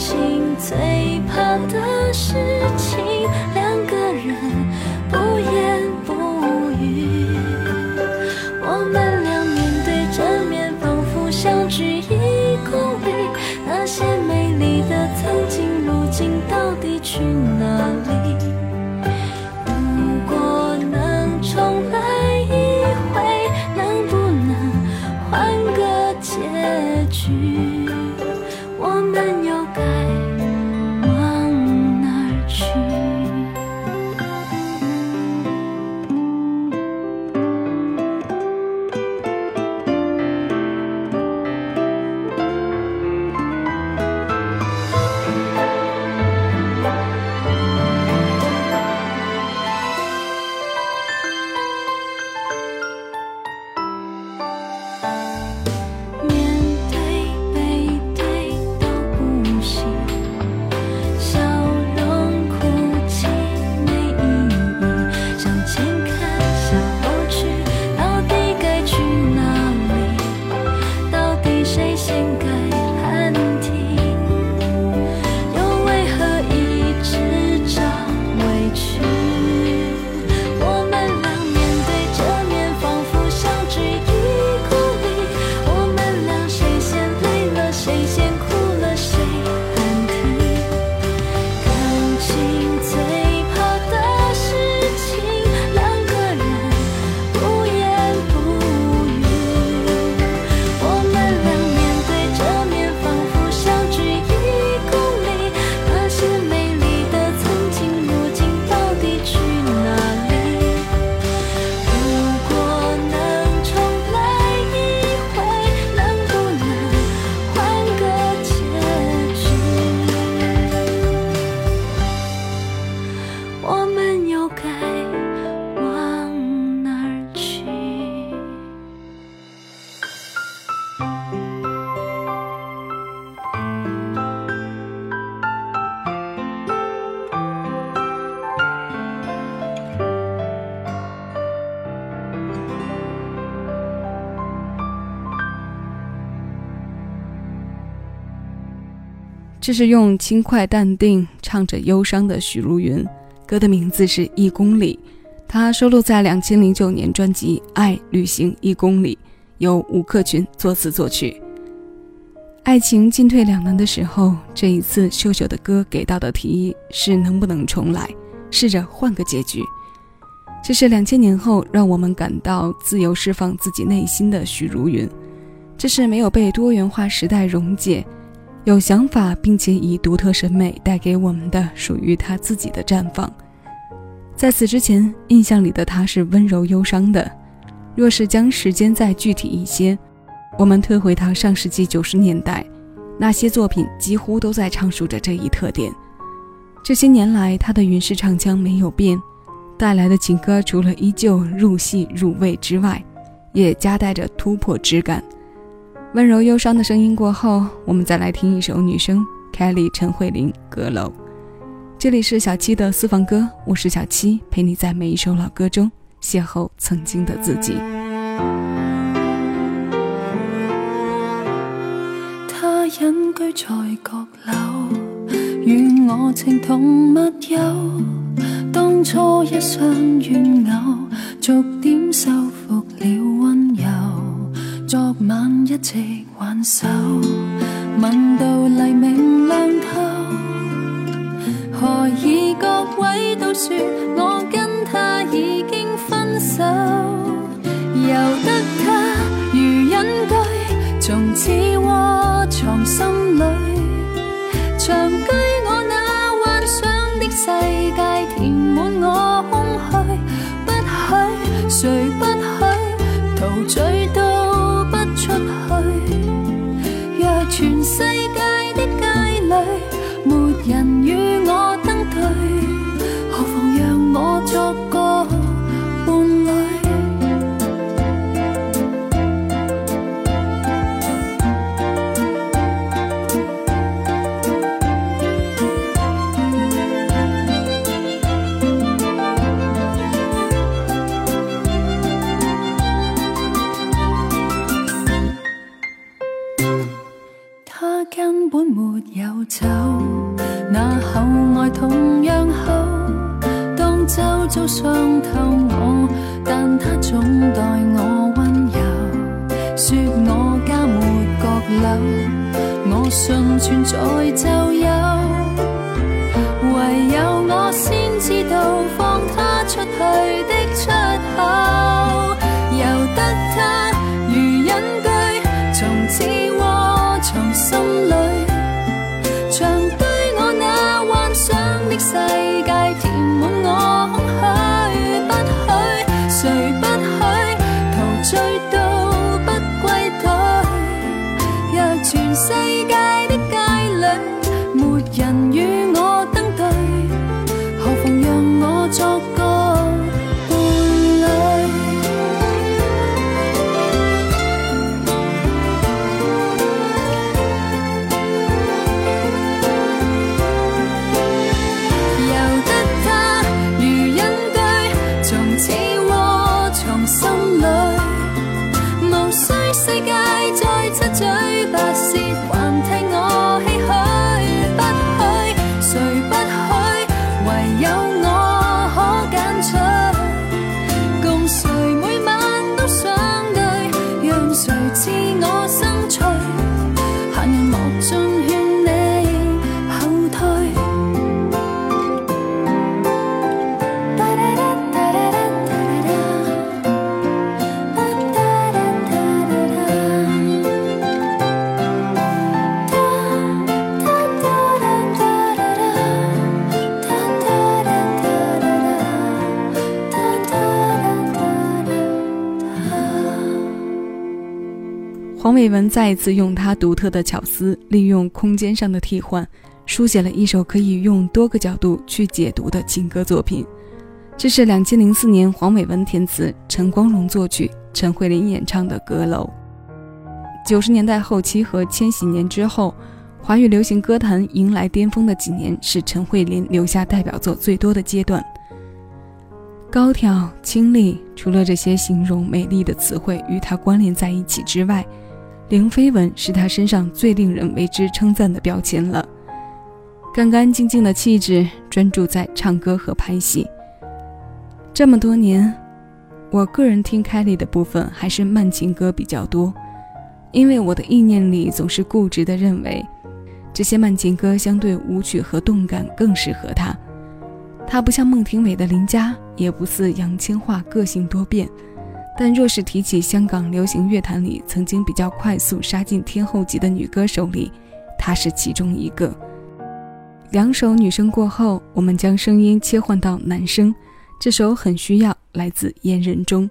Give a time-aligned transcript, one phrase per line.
[0.00, 2.32] 心最怕的事
[2.78, 3.09] 情。
[149.60, 153.06] 这是用轻快淡定唱着忧伤的许茹芸，
[153.46, 154.98] 歌的名字是一公里，
[155.46, 159.14] 它收录在两千零九年专辑《爱旅行一公里》，
[159.58, 161.40] 由吴克群作词作曲。
[162.62, 168.08] 爱情进退两难的时候，这一次秀秀的歌给到的提议是能不能重来，
[168.50, 169.62] 试着换个结局。
[170.64, 175.06] 这是两千年后让我们感到自由释放自己内心的许茹芸，
[175.76, 178.06] 这是没有被多元化时代溶解。
[178.64, 183.32] 有想法，并且以独特审美带给我们的属于他自己的绽放。
[184.36, 187.30] 在此之前，印象里的他是温柔忧伤的。
[187.96, 189.98] 若是将时间再具体一些，
[190.58, 192.64] 我们退回到上世纪九十年代，
[193.18, 195.92] 那些作品几乎都在阐述着这一特点。
[196.84, 199.20] 这些年来，他的云式唱腔没有变，
[199.78, 203.02] 带来的情歌除了依旧入戏入味之外，
[203.52, 205.22] 也夹带着突破之感。
[206.12, 211.02] 温柔忧伤的声音过后，我们再来听一首女声 Kelly 陈慧琳《阁楼》。
[212.00, 215.88] 这里是小七的私房歌，我是小七，陪你在每一首老歌中
[216.20, 217.74] 邂逅曾经的自己。
[222.48, 223.68] 他隐居在
[224.02, 224.88] 阁楼，
[225.64, 227.20] 与我情同密
[227.50, 228.02] 友。
[228.72, 230.98] 当初一双怨偶，
[231.40, 231.62] 逐
[235.30, 235.94] 晚一直
[236.40, 236.88] 挽手，
[238.00, 240.00] 吻到黎明亮透。
[241.72, 243.76] 何以各位都说
[244.16, 246.64] 我跟他已经分手？
[247.94, 248.10] 由
[248.44, 249.14] 得他
[249.52, 249.94] 如隐
[250.28, 250.34] 居，
[251.00, 253.06] 从此窝藏心
[253.36, 253.40] 里，
[254.80, 255.26] 长居
[255.64, 255.94] 我那
[256.42, 256.80] 幻想
[257.20, 257.46] 的世
[257.94, 258.02] 界，
[258.36, 259.92] 填满我空虚。
[260.66, 260.72] 不
[261.70, 262.09] 许，谁
[273.30, 274.74] 何妨让我作
[298.50, 299.64] 本没有走，
[300.72, 301.20] 那厚
[301.60, 302.84] 爱同样好。
[303.76, 305.28] 当周遭伤透
[305.68, 306.08] 我，
[306.44, 307.20] 但他总
[307.52, 307.62] 待
[307.94, 308.78] 我温柔，
[309.76, 311.00] 说我家没
[311.40, 311.46] 阁
[311.84, 311.88] 楼，
[312.90, 313.96] 我信存在
[314.32, 314.88] 就有，
[316.74, 316.78] 唯
[317.14, 317.39] 有。
[369.02, 370.29] 无需世界
[415.60, 419.46] 伟文再一次用他独特的巧思，利用空间上的替换，
[419.84, 423.66] 书写了一首可以用多个角度去解读的情歌作品。
[424.38, 429.50] 这是两千零四年黄伟文填词，陈光荣作曲，陈慧琳演唱的《阁楼》。
[430.66, 432.94] 九十年代后期和千禧年之后，
[433.42, 438.42] 华语流行歌坛迎来巅峰的几年，是陈慧琳留下代表作最多的阶段。
[439.90, 445.04] 高挑、清丽，除了这些形容美丽的词汇与她关联在一起之外，
[445.70, 449.24] 零飞吻是他身上最令人为之称赞的标签了。
[450.34, 453.64] 干干净净的气质，专注在唱歌和拍戏。
[454.92, 455.72] 这么多年，
[456.50, 459.72] 我个人听凯莉的部分还是慢情歌比较多，
[460.50, 463.04] 因为我的意念里总是固执地认为，
[463.72, 466.92] 这些慢情歌相对舞曲和动感更适合她。
[467.86, 471.68] 她不像孟庭苇的林佳，也不似杨千嬅个性多变。
[472.40, 477.70] 但若是提起香港流行乐坛里曾经比较快速杀进天后级的女歌手里，
[478.18, 479.30] 她是其中一个。
[480.50, 483.94] 两首女声过后，我们将声音切换到男声，
[484.40, 486.66] 这首很需要，来自燕人中。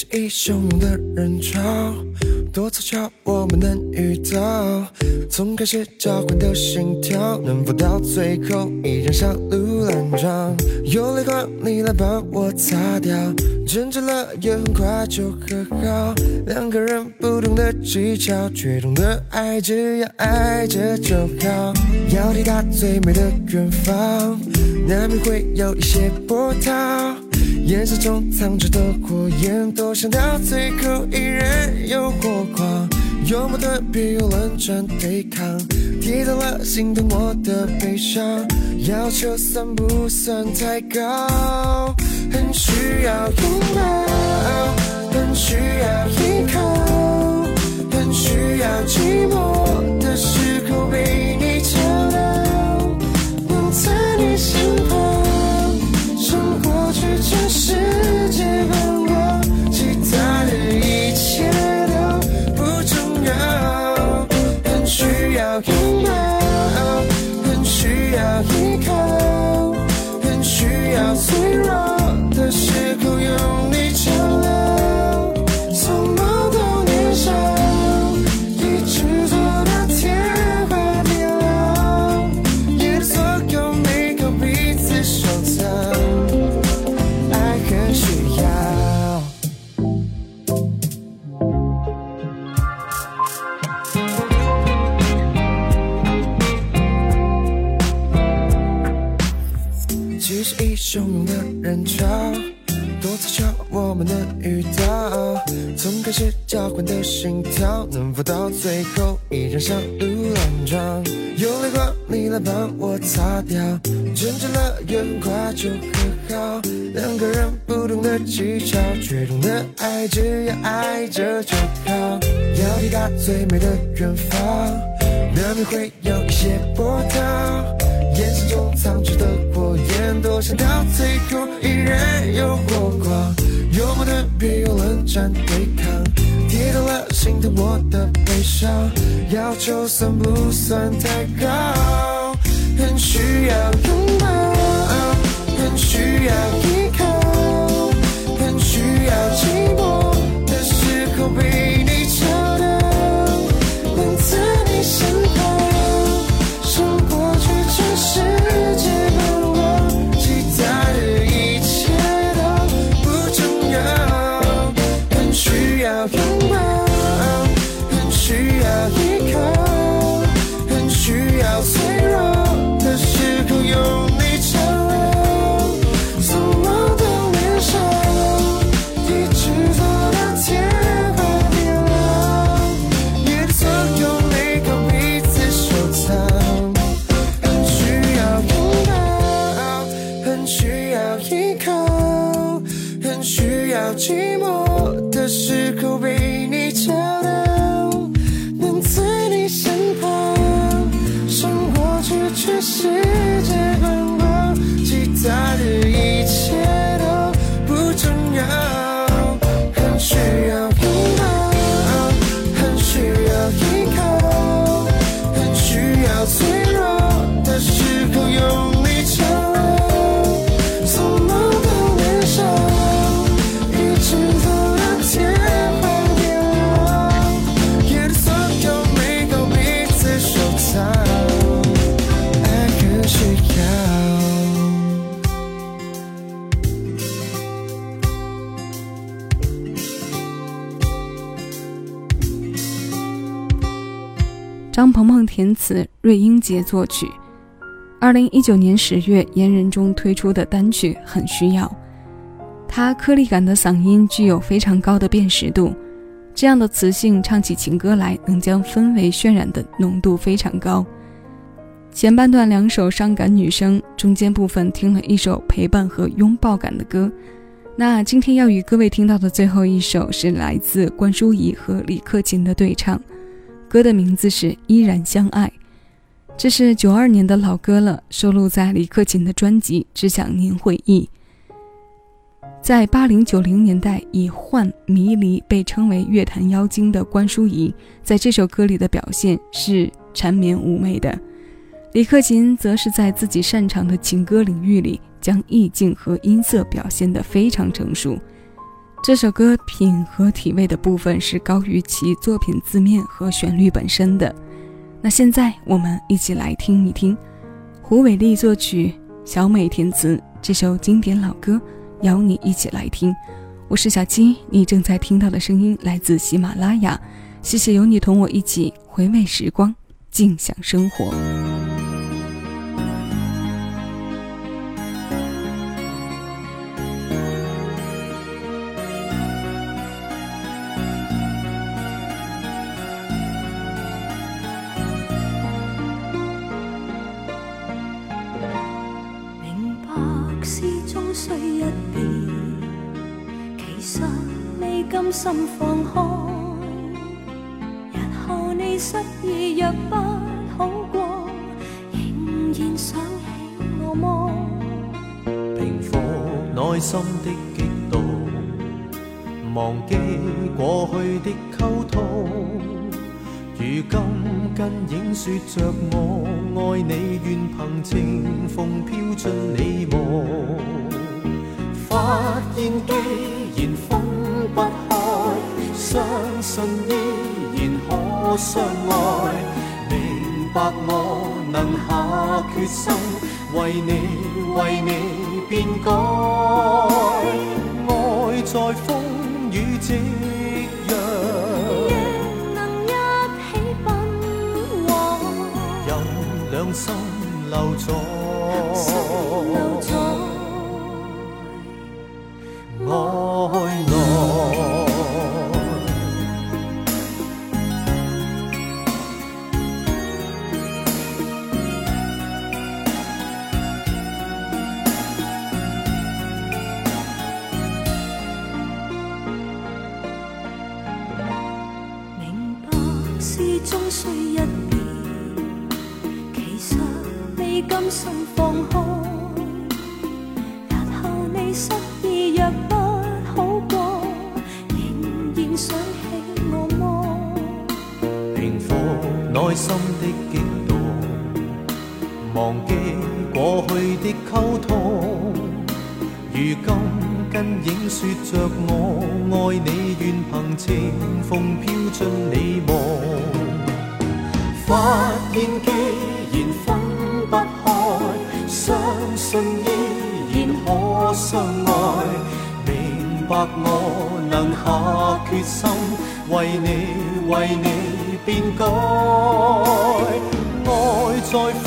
[0.00, 1.60] 即使已汹涌的人潮，
[2.50, 4.86] 多凑巧我们能遇到。
[5.28, 10.56] 从开始交换的心跳，能否到最后依然像路兰状？
[10.84, 13.14] 有泪光，你来帮我擦掉。
[13.66, 16.14] 挣扎了也很快就和好。
[16.46, 21.74] 两个人不同的技巧，却懂得爱，只要爱着就好。
[22.08, 24.40] 要抵达最美的远方，
[24.88, 27.09] 难免会有一些波涛。
[27.70, 32.88] 眼神中藏着的火焰，多想到最后依然有火光。
[33.26, 35.56] 有矛盾，别用冷战对抗，
[36.00, 38.44] 提到了心疼我的悲伤，
[38.88, 41.94] 要求算不算太高？
[42.32, 43.80] 很需要拥抱，
[45.12, 47.46] 很需要依靠，
[47.92, 50.59] 很需要寂寞的时
[113.90, 114.14] 擦掉。
[114.14, 116.60] 挣扎了也很快就和好。
[116.94, 121.92] 两个人不懂的技巧，却懂得爱，只要爱着就好。
[121.92, 123.66] 要抵达最美的
[123.96, 124.38] 远方，
[125.34, 127.20] 难免会有一些波涛。
[128.16, 130.66] 眼神中藏着的火焰，多想到
[130.96, 133.34] 最后依然有火光。
[133.72, 136.04] 有矛盾，别用冷战对抗，
[136.48, 138.70] 跌倒了心疼我的悲伤，
[139.30, 142.19] 要求算不算太高？
[142.80, 143.54] 很需要
[143.86, 144.26] 拥抱，
[145.58, 146.32] 很需要
[146.64, 147.04] 依靠，
[148.38, 149.12] 很需要
[244.80, 247.06] 张鹏鹏填词，瑞英杰作曲。
[248.00, 251.66] 二零一九年十月，言人中推出的单曲《很需要》，
[252.66, 255.74] 他颗粒感的嗓音具有非常高的辨识度，
[256.34, 260.82] 这样的磁性唱起情歌来，能将氛围渲染的浓度非常高。
[261.92, 267.12] 前半段两首伤感女声，中间部分听了一首陪伴和拥抱感的歌。
[267.76, 272.98] 那今天要与各位听到的最后一首是来自关淑怡和李克勤的对唱。
[273.70, 275.46] 歌的名字是《依然相爱》，
[276.36, 281.08] 这是九二年的老歌了，收录在李克勤的专辑《只想您回忆》。
[282.60, 287.72] 在八零九零年代以幻迷离被称为乐坛妖精的关淑怡，
[288.02, 291.16] 在这首歌里的表现是缠绵妩媚的。
[291.92, 298.18] 李克勤则是在自己擅长的情歌领域里，将意境和音色表现得非常成熟。
[299.02, 304.34] 这首歌品和体味的部分是高于其作品字面和旋律本身的。
[305.00, 307.16] 那现在我们一起来听一听，
[307.80, 311.58] 胡伟立作曲，小美填词这首经典老歌，
[312.02, 313.14] 邀你一起来听。
[313.68, 317.00] 我是小七，你正在听到的声音来自喜马拉雅。
[317.40, 319.74] 谢谢有你同我一起回味时光，
[320.10, 321.49] 静享生活。
[341.20, 341.60] 需一
[341.92, 342.00] 遍，
[343.58, 344.00] 其实
[344.58, 346.00] 未甘心放开，
[347.92, 349.96] 日后你失意若不
[350.56, 351.28] 好过，
[351.92, 353.04] 仍然想起
[353.82, 354.32] 我么？
[355.58, 355.98] 平复
[356.56, 358.02] 内心的激动，
[359.54, 359.98] 忘记
[360.56, 362.26] 过去的沟通。
[363.58, 364.00] 如今
[364.54, 366.24] 跟影说着我
[366.56, 369.98] 爱你，愿凭清风飘进你梦。
[372.60, 372.66] 既
[373.56, 373.90] 然分
[374.54, 374.68] 不开，
[375.74, 375.88] 相
[376.42, 376.52] 信
[376.88, 376.90] 依
[377.56, 377.90] 然可
[378.36, 378.64] 相爱。
[379.88, 379.90] 明
[380.52, 380.88] 白我
[381.50, 381.56] 能
[381.88, 381.90] 下
[382.54, 382.78] 决心，
[383.54, 383.90] 为你
[384.54, 384.90] 为你
[385.48, 385.50] 变
[385.82, 385.88] 改。
[387.88, 387.90] 爱
[388.42, 388.86] 在风
[389.50, 389.88] 雨夕
[390.88, 390.90] 阳，
[391.88, 391.90] 亦
[392.54, 392.86] 能一
[393.40, 393.42] 起
[393.84, 393.86] 奔
[394.86, 394.88] 往。
[395.86, 395.88] 任
[396.50, 396.92] 两心
[397.48, 397.88] 留在。
[402.90, 403.99] 留在爱
[446.40, 446.66] 如今
[447.30, 448.70] 跟影说着我
[449.30, 450.90] 爱你，愿凭清
[451.28, 451.98] 风飘进
[452.32, 452.70] 你梦。
[454.66, 454.70] 发
[455.34, 455.68] 现既
[456.32, 456.66] 然分
[457.28, 457.68] 不开，
[458.48, 458.74] 相
[459.16, 459.28] 信
[459.60, 460.66] 依然可
[461.12, 461.68] 相爱。
[462.64, 462.68] 明
[463.28, 463.30] 白
[463.62, 464.64] 我能下
[465.28, 465.68] 决心，
[466.30, 466.66] 为你
[467.28, 467.66] 为你
[468.24, 468.64] 变改。
[470.64, 470.72] 爱
[471.20, 471.64] 在风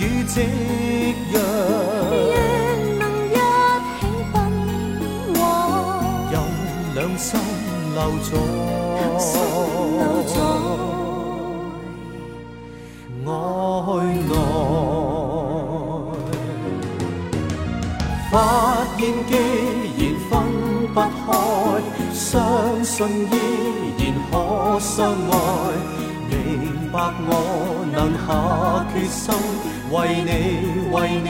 [0.00, 0.34] 雨夕
[7.20, 7.38] 心
[7.94, 8.28] 留在，
[9.18, 9.28] 心
[9.98, 10.02] 留
[10.32, 10.34] 在
[13.26, 13.28] 爱
[14.28, 14.32] 内。
[18.32, 18.34] 发
[18.96, 19.30] 现既
[19.98, 20.32] 然分
[20.94, 21.28] 不开，
[22.14, 22.24] 相
[22.82, 23.34] 信依
[23.98, 24.32] 然可
[24.80, 24.88] 相
[25.30, 25.32] 爱。
[26.30, 26.32] 明
[26.90, 26.94] 白
[27.26, 27.30] 我
[27.92, 28.28] 能下
[28.94, 29.22] 决心，
[29.92, 30.28] 为你
[30.90, 31.28] 为你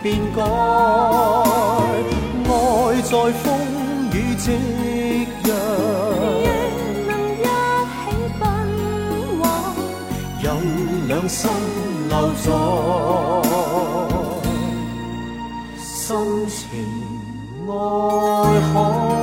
[0.00, 0.04] 变
[0.36, 0.38] 改。
[2.46, 2.50] 爱
[3.02, 3.44] 在风
[4.12, 4.46] 雨夕
[5.44, 5.50] 若
[7.06, 8.02] 能一起
[8.40, 8.42] 奔
[9.40, 9.42] 往，
[10.42, 10.44] 任
[11.08, 11.50] 两心
[12.08, 12.46] 留在
[16.48, 16.58] 情
[17.68, 17.70] 爱
[18.72, 19.13] 海。